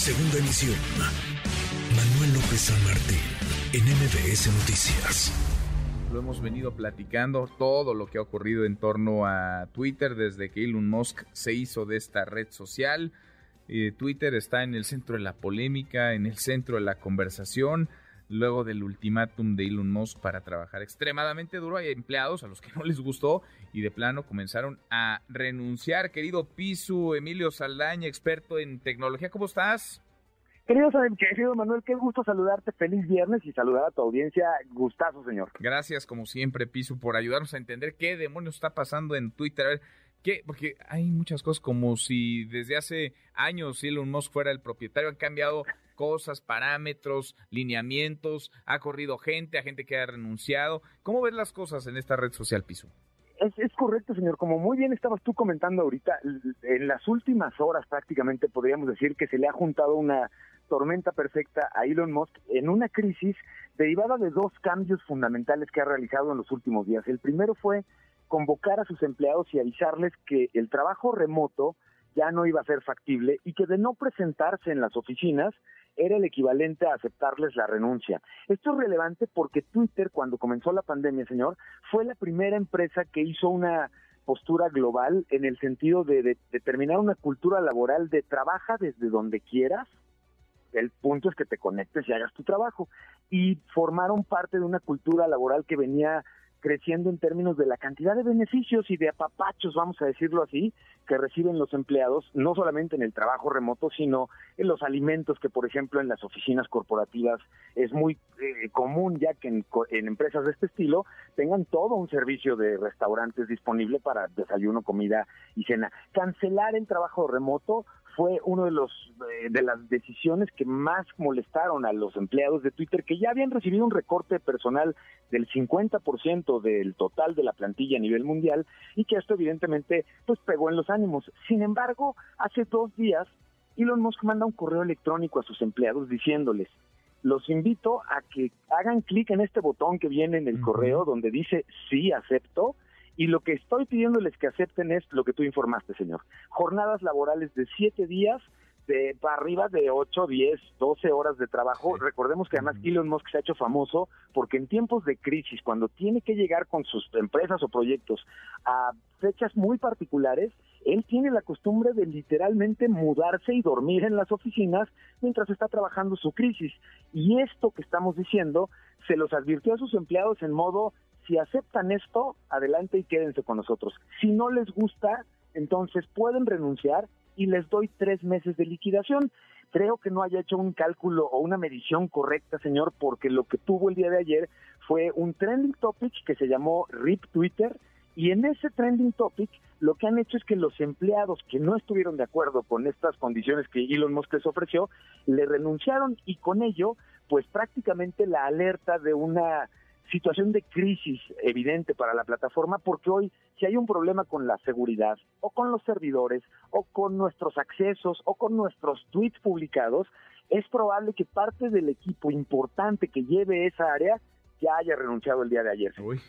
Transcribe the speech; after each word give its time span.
Segunda 0.00 0.38
emisión. 0.38 0.78
Manuel 1.94 2.32
López 2.32 2.58
San 2.58 2.84
Martín, 2.84 3.20
en 3.74 3.84
MBS 3.84 4.46
Noticias. 4.46 5.30
Lo 6.10 6.20
hemos 6.20 6.40
venido 6.40 6.74
platicando, 6.74 7.46
todo 7.58 7.92
lo 7.92 8.06
que 8.06 8.16
ha 8.16 8.22
ocurrido 8.22 8.64
en 8.64 8.76
torno 8.76 9.26
a 9.26 9.68
Twitter 9.74 10.14
desde 10.14 10.48
que 10.48 10.64
Elon 10.64 10.88
Musk 10.88 11.24
se 11.32 11.52
hizo 11.52 11.84
de 11.84 11.98
esta 11.98 12.24
red 12.24 12.46
social. 12.48 13.12
Eh, 13.68 13.92
Twitter 13.94 14.32
está 14.32 14.62
en 14.62 14.74
el 14.74 14.86
centro 14.86 15.16
de 15.16 15.22
la 15.22 15.34
polémica, 15.34 16.14
en 16.14 16.24
el 16.24 16.38
centro 16.38 16.76
de 16.76 16.80
la 16.80 16.94
conversación 16.94 17.90
luego 18.30 18.64
del 18.64 18.82
ultimátum 18.82 19.56
de 19.56 19.66
Elon 19.66 19.90
Musk 19.90 20.20
para 20.20 20.40
trabajar 20.40 20.82
extremadamente 20.82 21.58
duro. 21.58 21.76
Hay 21.76 21.90
empleados 21.90 22.42
a 22.42 22.46
los 22.46 22.60
que 22.60 22.70
no 22.76 22.84
les 22.84 23.00
gustó 23.00 23.42
y 23.72 23.82
de 23.82 23.90
plano 23.90 24.22
comenzaron 24.22 24.78
a 24.90 25.20
renunciar. 25.28 26.10
Querido 26.12 26.44
Pisu, 26.44 27.14
Emilio 27.14 27.50
Saldaña, 27.50 28.08
experto 28.08 28.58
en 28.58 28.80
tecnología, 28.80 29.28
¿cómo 29.28 29.44
estás? 29.44 30.02
Querido, 30.66 30.88
querido 31.18 31.54
Manuel, 31.56 31.82
qué 31.84 31.96
gusto 31.96 32.22
saludarte. 32.22 32.70
Feliz 32.70 33.06
viernes 33.08 33.44
y 33.44 33.52
saludar 33.52 33.86
a 33.86 33.90
tu 33.90 34.02
audiencia. 34.02 34.46
Gustazo, 34.70 35.24
señor. 35.24 35.50
Gracias, 35.58 36.06
como 36.06 36.26
siempre, 36.26 36.68
Pisu, 36.68 37.00
por 37.00 37.16
ayudarnos 37.16 37.52
a 37.54 37.56
entender 37.56 37.96
qué 37.98 38.16
demonios 38.16 38.54
está 38.54 38.70
pasando 38.70 39.16
en 39.16 39.32
Twitter. 39.32 39.66
A 39.66 39.68
ver, 39.70 39.80
¿qué? 40.22 40.42
Porque 40.46 40.74
hay 40.88 41.10
muchas 41.10 41.42
cosas 41.42 41.60
como 41.60 41.96
si 41.96 42.44
desde 42.44 42.76
hace 42.76 43.14
años 43.34 43.82
Elon 43.84 44.10
Musk 44.10 44.32
fuera 44.32 44.50
el 44.50 44.60
propietario. 44.60 45.08
Han 45.08 45.16
cambiado 45.16 45.64
cosas, 45.94 46.40
parámetros, 46.40 47.36
lineamientos, 47.50 48.50
ha 48.64 48.78
corrido 48.78 49.18
gente, 49.18 49.58
a 49.58 49.62
gente 49.62 49.84
que 49.84 49.98
ha 49.98 50.06
renunciado. 50.06 50.82
¿Cómo 51.02 51.20
ves 51.20 51.34
las 51.34 51.52
cosas 51.52 51.86
en 51.86 51.96
esta 51.96 52.16
red 52.16 52.32
social, 52.32 52.64
Piso? 52.64 52.88
Es, 53.40 53.72
correcto, 53.74 54.14
señor. 54.14 54.36
Como 54.36 54.58
muy 54.58 54.76
bien 54.76 54.92
estabas 54.92 55.22
tú 55.22 55.32
comentando 55.32 55.82
ahorita, 55.82 56.18
en 56.62 56.86
las 56.86 57.06
últimas 57.08 57.58
horas 57.58 57.86
prácticamente 57.88 58.48
podríamos 58.48 58.88
decir 58.88 59.16
que 59.16 59.26
se 59.28 59.38
le 59.38 59.48
ha 59.48 59.52
juntado 59.52 59.94
una 59.94 60.30
tormenta 60.68 61.12
perfecta 61.12 61.70
a 61.74 61.84
Elon 61.86 62.12
Musk 62.12 62.34
en 62.48 62.68
una 62.68 62.88
crisis 62.88 63.36
derivada 63.76 64.18
de 64.18 64.30
dos 64.30 64.52
cambios 64.60 65.02
fundamentales 65.04 65.70
que 65.70 65.80
ha 65.80 65.86
realizado 65.86 66.32
en 66.32 66.38
los 66.38 66.50
últimos 66.50 66.86
días. 66.86 67.06
El 67.08 67.18
primero 67.18 67.54
fue 67.54 67.84
convocar 68.30 68.78
a 68.78 68.84
sus 68.84 69.02
empleados 69.02 69.52
y 69.52 69.58
avisarles 69.58 70.12
que 70.24 70.50
el 70.54 70.70
trabajo 70.70 71.10
remoto 71.10 71.74
ya 72.14 72.30
no 72.30 72.46
iba 72.46 72.60
a 72.60 72.64
ser 72.64 72.80
factible 72.80 73.40
y 73.44 73.54
que 73.54 73.66
de 73.66 73.76
no 73.76 73.94
presentarse 73.94 74.70
en 74.70 74.80
las 74.80 74.96
oficinas 74.96 75.52
era 75.96 76.16
el 76.16 76.24
equivalente 76.24 76.86
a 76.86 76.94
aceptarles 76.94 77.56
la 77.56 77.66
renuncia. 77.66 78.22
Esto 78.46 78.72
es 78.72 78.78
relevante 78.78 79.26
porque 79.26 79.62
Twitter, 79.62 80.10
cuando 80.10 80.38
comenzó 80.38 80.72
la 80.72 80.82
pandemia, 80.82 81.26
señor, 81.26 81.58
fue 81.90 82.04
la 82.04 82.14
primera 82.14 82.56
empresa 82.56 83.04
que 83.04 83.20
hizo 83.20 83.48
una 83.48 83.90
postura 84.24 84.68
global 84.68 85.26
en 85.30 85.44
el 85.44 85.58
sentido 85.58 86.04
de, 86.04 86.36
determinar 86.52 87.00
una 87.00 87.16
cultura 87.16 87.60
laboral 87.60 88.10
de 88.10 88.22
trabaja 88.22 88.76
desde 88.78 89.08
donde 89.08 89.40
quieras. 89.40 89.88
El 90.72 90.90
punto 90.90 91.30
es 91.30 91.34
que 91.34 91.44
te 91.44 91.58
conectes 91.58 92.08
y 92.08 92.12
hagas 92.12 92.32
tu 92.32 92.44
trabajo. 92.44 92.88
Y 93.28 93.56
formaron 93.74 94.22
parte 94.22 94.60
de 94.60 94.64
una 94.64 94.78
cultura 94.78 95.26
laboral 95.26 95.64
que 95.64 95.76
venía 95.76 96.24
creciendo 96.60 97.10
en 97.10 97.18
términos 97.18 97.56
de 97.56 97.66
la 97.66 97.76
cantidad 97.76 98.14
de 98.14 98.22
beneficios 98.22 98.90
y 98.90 98.96
de 98.96 99.08
apapachos, 99.08 99.74
vamos 99.74 100.00
a 100.00 100.06
decirlo 100.06 100.42
así, 100.42 100.72
que 101.08 101.18
reciben 101.18 101.58
los 101.58 101.72
empleados, 101.74 102.30
no 102.34 102.54
solamente 102.54 102.94
en 102.94 103.02
el 103.02 103.12
trabajo 103.12 103.50
remoto, 103.50 103.90
sino 103.90 104.28
en 104.56 104.68
los 104.68 104.82
alimentos 104.82 105.38
que, 105.40 105.48
por 105.48 105.66
ejemplo, 105.66 106.00
en 106.00 106.08
las 106.08 106.22
oficinas 106.22 106.68
corporativas 106.68 107.40
es 107.74 107.92
muy 107.92 108.18
eh, 108.40 108.68
común 108.70 109.18
ya 109.18 109.34
que 109.34 109.48
en, 109.48 109.64
en, 109.90 110.06
empresas 110.06 110.44
de 110.44 110.52
este 110.52 110.66
estilo 110.66 111.04
tengan 111.34 111.64
todo 111.64 111.96
un 111.96 112.08
servicio 112.08 112.56
de 112.56 112.76
restaurantes 112.76 113.48
disponible 113.48 113.98
para 113.98 114.28
desayuno, 114.28 114.82
comida 114.82 115.26
y 115.56 115.64
cena. 115.64 115.90
Cancelar 116.12 116.76
el 116.76 116.86
trabajo 116.86 117.26
remoto 117.26 117.86
fue 118.20 118.38
uno 118.44 118.66
de 118.66 118.70
los 118.70 118.92
eh, 119.32 119.48
de 119.48 119.62
las 119.62 119.88
decisiones 119.88 120.50
que 120.54 120.66
más 120.66 121.06
molestaron 121.16 121.86
a 121.86 121.92
los 121.94 122.14
empleados 122.16 122.62
de 122.62 122.70
Twitter 122.70 123.02
que 123.02 123.18
ya 123.18 123.30
habían 123.30 123.50
recibido 123.50 123.82
un 123.82 123.90
recorte 123.90 124.38
personal 124.38 124.94
del 125.30 125.48
50% 125.48 126.60
del 126.60 126.94
total 126.96 127.34
de 127.34 127.42
la 127.42 127.54
plantilla 127.54 127.96
a 127.96 128.00
nivel 128.00 128.24
mundial 128.24 128.66
y 128.94 129.06
que 129.06 129.16
esto 129.16 129.32
evidentemente 129.32 130.04
pues 130.26 130.38
pegó 130.40 130.68
en 130.68 130.76
los 130.76 130.90
ánimos. 130.90 131.32
Sin 131.48 131.62
embargo, 131.62 132.14
hace 132.36 132.66
dos 132.70 132.94
días 132.94 133.26
Elon 133.78 134.02
Musk 134.02 134.22
manda 134.22 134.44
un 134.44 134.52
correo 134.52 134.82
electrónico 134.82 135.40
a 135.40 135.44
sus 135.44 135.62
empleados 135.62 136.10
diciéndoles 136.10 136.68
los 137.22 137.48
invito 137.48 138.02
a 138.02 138.20
que 138.34 138.52
hagan 138.78 139.00
clic 139.00 139.30
en 139.30 139.40
este 139.40 139.60
botón 139.60 139.98
que 139.98 140.08
viene 140.08 140.36
en 140.36 140.46
el 140.46 140.60
correo 140.60 141.06
donde 141.06 141.30
dice 141.30 141.64
sí 141.88 142.12
acepto 142.12 142.74
y 143.16 143.26
lo 143.26 143.40
que 143.40 143.52
estoy 143.52 143.86
pidiéndoles 143.86 144.36
que 144.38 144.46
acepten 144.46 144.92
es 144.92 145.04
lo 145.10 145.24
que 145.24 145.32
tú 145.32 145.42
informaste, 145.42 145.94
señor. 145.94 146.22
Jornadas 146.48 147.02
laborales 147.02 147.54
de 147.54 147.66
siete 147.76 148.06
días, 148.06 148.40
de 148.86 149.16
para 149.20 149.36
arriba 149.36 149.68
de 149.68 149.90
8, 149.90 150.26
10, 150.26 150.60
12 150.78 151.12
horas 151.12 151.38
de 151.38 151.46
trabajo. 151.46 151.96
Recordemos 151.96 152.48
que 152.48 152.56
además 152.56 152.76
Elon 152.82 153.08
Musk 153.08 153.28
se 153.30 153.36
ha 153.36 153.40
hecho 153.40 153.54
famoso 153.54 154.08
porque 154.32 154.56
en 154.56 154.66
tiempos 154.66 155.04
de 155.04 155.16
crisis, 155.16 155.60
cuando 155.62 155.88
tiene 155.88 156.20
que 156.22 156.34
llegar 156.34 156.66
con 156.66 156.84
sus 156.84 157.08
empresas 157.14 157.62
o 157.62 157.68
proyectos 157.68 158.26
a 158.64 158.92
fechas 159.20 159.54
muy 159.56 159.78
particulares, 159.78 160.52
él 160.84 161.04
tiene 161.06 161.30
la 161.30 161.42
costumbre 161.42 161.92
de 161.92 162.06
literalmente 162.06 162.88
mudarse 162.88 163.54
y 163.54 163.62
dormir 163.62 164.04
en 164.04 164.16
las 164.16 164.32
oficinas 164.32 164.88
mientras 165.20 165.48
está 165.50 165.68
trabajando 165.68 166.16
su 166.16 166.32
crisis. 166.32 166.72
Y 167.12 167.40
esto 167.40 167.70
que 167.70 167.82
estamos 167.82 168.16
diciendo 168.16 168.70
se 169.06 169.16
los 169.16 169.32
advirtió 169.32 169.74
a 169.74 169.78
sus 169.78 169.94
empleados 169.94 170.42
en 170.42 170.52
modo 170.52 170.92
si 171.30 171.38
aceptan 171.38 171.92
esto, 171.92 172.34
adelante 172.48 172.98
y 172.98 173.04
quédense 173.04 173.44
con 173.44 173.58
nosotros. 173.58 173.94
Si 174.20 174.32
no 174.32 174.50
les 174.50 174.68
gusta, 174.72 175.24
entonces 175.54 176.04
pueden 176.12 176.44
renunciar 176.44 177.06
y 177.36 177.46
les 177.46 177.70
doy 177.70 177.88
tres 177.98 178.24
meses 178.24 178.56
de 178.56 178.66
liquidación. 178.66 179.30
Creo 179.70 179.96
que 179.98 180.10
no 180.10 180.24
haya 180.24 180.40
hecho 180.40 180.58
un 180.58 180.72
cálculo 180.72 181.26
o 181.26 181.38
una 181.38 181.56
medición 181.56 182.08
correcta, 182.08 182.58
señor, 182.58 182.92
porque 182.98 183.30
lo 183.30 183.44
que 183.44 183.58
tuvo 183.58 183.90
el 183.90 183.94
día 183.94 184.10
de 184.10 184.18
ayer 184.18 184.48
fue 184.88 185.12
un 185.14 185.32
trending 185.32 185.74
topic 185.74 186.12
que 186.26 186.34
se 186.34 186.48
llamó 186.48 186.86
RIP 186.90 187.24
Twitter 187.28 187.78
y 188.16 188.32
en 188.32 188.44
ese 188.44 188.68
trending 188.70 189.12
topic 189.12 189.50
lo 189.78 189.94
que 189.94 190.08
han 190.08 190.18
hecho 190.18 190.36
es 190.36 190.42
que 190.42 190.56
los 190.56 190.80
empleados 190.80 191.38
que 191.48 191.60
no 191.60 191.76
estuvieron 191.76 192.16
de 192.16 192.24
acuerdo 192.24 192.64
con 192.64 192.88
estas 192.88 193.16
condiciones 193.18 193.68
que 193.68 193.84
Elon 193.84 194.12
Musk 194.12 194.34
les 194.34 194.46
ofreció, 194.46 194.90
le 195.26 195.46
renunciaron 195.46 196.16
y 196.26 196.34
con 196.36 196.64
ello, 196.64 196.96
pues 197.28 197.46
prácticamente 197.46 198.26
la 198.26 198.46
alerta 198.46 198.98
de 198.98 199.14
una 199.14 199.70
situación 200.10 200.52
de 200.52 200.62
crisis 200.62 201.20
evidente 201.42 201.94
para 201.94 202.14
la 202.14 202.24
plataforma 202.24 202.78
porque 202.78 203.10
hoy 203.10 203.32
si 203.58 203.66
hay 203.66 203.76
un 203.76 203.86
problema 203.86 204.24
con 204.24 204.46
la 204.46 204.56
seguridad 204.64 205.18
o 205.40 205.50
con 205.50 205.70
los 205.70 205.82
servidores 205.84 206.42
o 206.70 206.84
con 206.84 207.16
nuestros 207.16 207.56
accesos 207.58 208.20
o 208.24 208.34
con 208.34 208.56
nuestros 208.56 209.06
tweets 209.10 209.38
publicados, 209.40 210.06
es 210.48 210.66
probable 210.68 211.12
que 211.14 211.24
parte 211.24 211.70
del 211.70 211.88
equipo 211.88 212.30
importante 212.30 213.08
que 213.08 213.22
lleve 213.22 213.66
esa 213.66 213.92
área 213.92 214.20
ya 214.60 214.76
haya 214.78 214.96
renunciado 214.96 215.42
el 215.42 215.50
día 215.50 215.62
de 215.62 215.70
ayer. 215.70 215.92
Uy, 216.00 216.20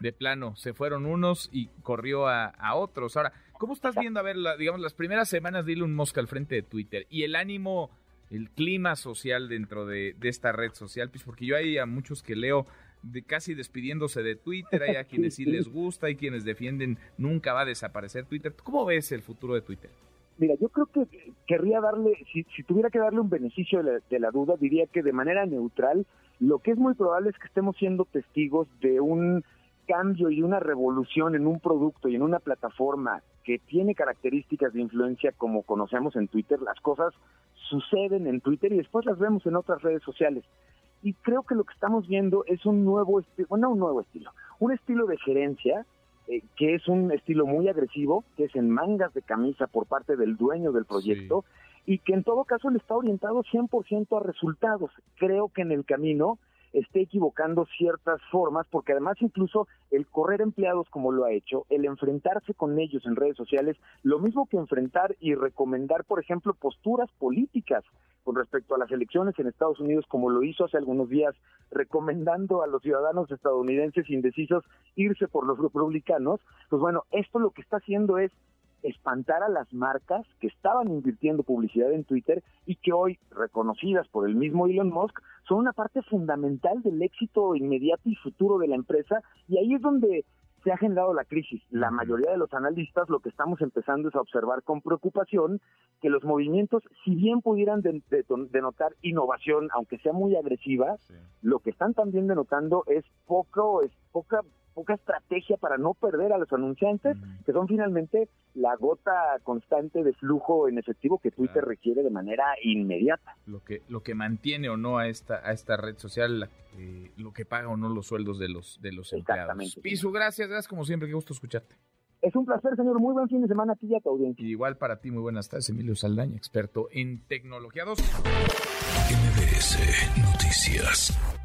de 0.00 0.12
plano, 0.12 0.54
se 0.56 0.74
fueron 0.74 1.06
unos 1.06 1.48
y 1.52 1.68
corrió 1.82 2.28
a, 2.28 2.52
otros. 2.74 3.16
Ahora, 3.16 3.32
¿cómo 3.54 3.72
estás 3.72 3.94
viendo, 3.96 4.20
a 4.20 4.22
ver, 4.22 4.36
digamos, 4.58 4.80
las 4.80 4.94
primeras 4.94 5.28
semanas 5.28 5.64
de 5.66 5.74
Elon 5.74 5.94
Musk 5.94 6.18
al 6.18 6.28
frente 6.28 6.56
de 6.56 6.62
Twitter 6.62 7.06
y 7.10 7.22
el 7.22 7.34
ánimo, 7.34 7.90
el 8.30 8.50
clima 8.50 8.96
social 8.96 9.48
dentro 9.48 9.86
de, 9.86 10.14
de 10.18 10.28
esta 10.28 10.52
red 10.52 10.72
social? 10.72 11.10
Pues 11.10 11.24
porque 11.24 11.46
yo 11.46 11.56
hay 11.56 11.78
a 11.78 11.86
muchos 11.86 12.22
que 12.22 12.36
leo 12.36 12.66
de 13.02 13.22
casi 13.22 13.54
despidiéndose 13.54 14.22
de 14.22 14.36
Twitter, 14.36 14.82
hay 14.82 14.96
a 14.96 15.04
quienes 15.04 15.34
sí 15.34 15.44
les 15.44 15.68
gusta, 15.68 16.06
hay 16.06 16.16
quienes 16.16 16.44
defienden 16.44 16.98
nunca 17.18 17.52
va 17.52 17.62
a 17.62 17.64
desaparecer 17.66 18.26
Twitter. 18.26 18.54
¿Cómo 18.62 18.84
ves 18.84 19.12
el 19.12 19.22
futuro 19.22 19.54
de 19.54 19.62
Twitter? 19.62 19.90
Mira, 20.38 20.54
yo 20.60 20.68
creo 20.70 20.86
que 20.86 21.32
querría 21.46 21.80
darle, 21.80 22.16
si, 22.32 22.44
tuviera 22.64 22.90
que 22.90 22.98
darle 22.98 23.20
un 23.20 23.28
beneficio 23.28 23.82
de 23.82 24.18
la, 24.18 24.30
duda, 24.30 24.54
diría 24.58 24.86
que 24.86 25.02
de 25.02 25.12
manera 25.12 25.46
neutral, 25.46 26.06
lo 26.40 26.58
que 26.58 26.72
es 26.72 26.78
muy 26.78 26.94
probable 26.94 27.30
es 27.30 27.38
que 27.38 27.46
estemos 27.46 27.76
siendo 27.76 28.06
testigos 28.06 28.66
de 28.80 29.00
un 29.00 29.44
cambio 29.86 30.30
y 30.30 30.42
una 30.42 30.60
revolución 30.60 31.34
en 31.34 31.46
un 31.46 31.60
producto 31.60 32.08
y 32.08 32.14
en 32.14 32.22
una 32.22 32.38
plataforma 32.38 33.22
que 33.44 33.58
tiene 33.58 33.94
características 33.94 34.72
de 34.72 34.80
influencia 34.80 35.32
como 35.32 35.62
conocemos 35.62 36.16
en 36.16 36.28
Twitter. 36.28 36.60
Las 36.62 36.80
cosas 36.80 37.12
suceden 37.68 38.26
en 38.26 38.40
Twitter 38.40 38.72
y 38.72 38.78
después 38.78 39.04
las 39.04 39.18
vemos 39.18 39.44
en 39.46 39.56
otras 39.56 39.82
redes 39.82 40.02
sociales 40.02 40.44
y 41.02 41.14
creo 41.14 41.42
que 41.42 41.54
lo 41.54 41.64
que 41.64 41.74
estamos 41.74 42.06
viendo 42.06 42.44
es 42.46 42.64
un 42.64 42.84
nuevo 42.84 43.20
estilo, 43.20 43.48
bueno, 43.48 43.70
un 43.70 43.78
nuevo 43.78 44.00
estilo, 44.00 44.30
un 44.60 44.72
estilo 44.72 45.06
de 45.06 45.18
gerencia 45.18 45.84
eh, 46.28 46.42
que 46.56 46.74
es 46.74 46.86
un 46.86 47.10
estilo 47.10 47.46
muy 47.46 47.68
agresivo, 47.68 48.24
que 48.36 48.44
es 48.44 48.54
en 48.54 48.70
mangas 48.70 49.12
de 49.12 49.22
camisa 49.22 49.66
por 49.66 49.86
parte 49.86 50.16
del 50.16 50.36
dueño 50.36 50.70
del 50.70 50.84
proyecto 50.84 51.44
y 51.84 51.98
que 51.98 52.14
en 52.14 52.22
todo 52.22 52.44
caso 52.44 52.70
le 52.70 52.78
está 52.78 52.94
orientado 52.94 53.42
100% 53.42 54.16
a 54.16 54.22
resultados. 54.22 54.92
Creo 55.16 55.48
que 55.48 55.62
en 55.62 55.72
el 55.72 55.84
camino 55.84 56.38
esté 56.72 57.02
equivocando 57.02 57.66
ciertas 57.76 58.20
formas, 58.30 58.66
porque 58.70 58.92
además 58.92 59.16
incluso 59.20 59.66
el 59.90 60.06
correr 60.06 60.40
empleados 60.40 60.88
como 60.90 61.10
lo 61.10 61.24
ha 61.24 61.32
hecho, 61.32 61.66
el 61.68 61.84
enfrentarse 61.84 62.54
con 62.54 62.78
ellos 62.78 63.04
en 63.04 63.16
redes 63.16 63.36
sociales, 63.36 63.76
lo 64.02 64.20
mismo 64.20 64.46
que 64.46 64.56
enfrentar 64.56 65.16
y 65.20 65.34
recomendar, 65.34 66.04
por 66.04 66.20
ejemplo, 66.20 66.54
posturas 66.54 67.10
políticas 67.18 67.84
con 68.24 68.36
respecto 68.36 68.74
a 68.74 68.78
las 68.78 68.90
elecciones 68.90 69.38
en 69.38 69.48
Estados 69.48 69.80
Unidos, 69.80 70.04
como 70.08 70.30
lo 70.30 70.42
hizo 70.42 70.64
hace 70.64 70.76
algunos 70.76 71.08
días, 71.08 71.34
recomendando 71.70 72.62
a 72.62 72.66
los 72.66 72.82
ciudadanos 72.82 73.30
estadounidenses 73.30 74.08
indecisos 74.10 74.64
irse 74.96 75.28
por 75.28 75.46
los 75.46 75.58
republicanos, 75.58 76.40
pues 76.68 76.80
bueno, 76.80 77.04
esto 77.10 77.38
lo 77.38 77.50
que 77.50 77.62
está 77.62 77.78
haciendo 77.78 78.18
es 78.18 78.32
espantar 78.82 79.42
a 79.42 79.48
las 79.48 79.72
marcas 79.72 80.26
que 80.40 80.48
estaban 80.48 80.88
invirtiendo 80.88 81.42
publicidad 81.42 81.92
en 81.92 82.04
Twitter 82.04 82.42
y 82.66 82.76
que 82.76 82.92
hoy, 82.92 83.18
reconocidas 83.30 84.08
por 84.08 84.28
el 84.28 84.34
mismo 84.34 84.66
Elon 84.66 84.90
Musk, 84.90 85.20
son 85.46 85.58
una 85.58 85.72
parte 85.72 86.02
fundamental 86.02 86.82
del 86.82 87.00
éxito 87.02 87.54
inmediato 87.54 88.02
y 88.08 88.16
futuro 88.16 88.58
de 88.58 88.68
la 88.68 88.74
empresa. 88.74 89.22
Y 89.48 89.58
ahí 89.58 89.74
es 89.74 89.80
donde 89.80 90.24
se 90.62 90.72
ha 90.72 90.76
generado 90.76 91.12
la 91.14 91.24
crisis. 91.24 91.62
La 91.70 91.90
mayoría 91.90 92.30
de 92.30 92.36
los 92.36 92.52
analistas 92.54 93.08
lo 93.08 93.20
que 93.20 93.28
estamos 93.28 93.60
empezando 93.60 94.08
es 94.08 94.14
a 94.14 94.20
observar 94.20 94.62
con 94.62 94.80
preocupación 94.80 95.60
que 96.00 96.10
los 96.10 96.24
movimientos, 96.24 96.82
si 97.04 97.14
bien 97.14 97.40
pudieran 97.40 97.82
denotar 97.82 98.92
innovación, 99.02 99.68
aunque 99.72 99.98
sea 99.98 100.12
muy 100.12 100.36
agresiva, 100.36 100.96
lo 101.42 101.58
que 101.60 101.70
están 101.70 101.94
también 101.94 102.26
denotando 102.26 102.84
es 102.86 103.04
poco, 103.26 103.82
es 103.82 103.92
poca 104.12 104.40
poca 104.74 104.94
estrategia 104.94 105.56
para 105.56 105.78
no 105.78 105.94
perder 105.94 106.32
a 106.32 106.38
los 106.38 106.52
anunciantes, 106.52 107.16
que 107.44 107.52
son 107.52 107.68
finalmente 107.68 108.28
la 108.54 108.74
gota 108.76 109.38
constante 109.42 110.02
de 110.02 110.12
flujo 110.14 110.68
en 110.68 110.78
efectivo 110.78 111.18
que 111.18 111.30
Twitter 111.30 111.64
requiere 111.64 112.02
de 112.02 112.10
manera 112.10 112.44
inmediata. 112.62 113.36
Lo 113.46 113.62
que 113.62 113.82
lo 113.88 114.02
que 114.02 114.14
mantiene 114.14 114.68
o 114.68 114.76
no 114.76 114.98
a 114.98 115.08
esta 115.08 115.36
a 115.44 115.52
esta 115.52 115.76
red 115.76 115.96
social, 115.96 116.48
eh, 116.78 117.10
lo 117.16 117.32
que 117.32 117.44
paga 117.44 117.68
o 117.68 117.76
no 117.76 117.88
los 117.88 118.06
sueldos 118.06 118.38
de 118.38 118.48
los 118.48 118.80
de 118.82 118.92
los 118.92 119.12
empleados. 119.12 119.78
Piso, 119.82 120.10
gracias, 120.10 120.48
gracias 120.48 120.68
como 120.68 120.84
siempre, 120.84 121.08
qué 121.08 121.14
gusto 121.14 121.32
escucharte. 121.32 121.76
Es 122.22 122.36
un 122.36 122.44
placer, 122.44 122.76
señor. 122.76 123.00
Muy 123.00 123.12
buen 123.14 123.28
fin 123.28 123.42
de 123.42 123.48
semana 123.48 123.72
a 123.72 123.76
ti 123.76 123.88
y 123.90 123.96
a 123.96 124.00
tu 124.00 124.10
audiencia. 124.10 124.46
igual 124.46 124.76
para 124.76 125.00
ti, 125.00 125.10
muy 125.10 125.22
buenas 125.22 125.48
tardes, 125.48 125.68
Emilio 125.70 125.96
Saldaña, 125.96 126.36
experto 126.36 126.88
en 126.92 127.26
tecnología 127.26 127.84
2. 127.84 127.98
MBS 129.10 129.78
Noticias. 130.22 131.41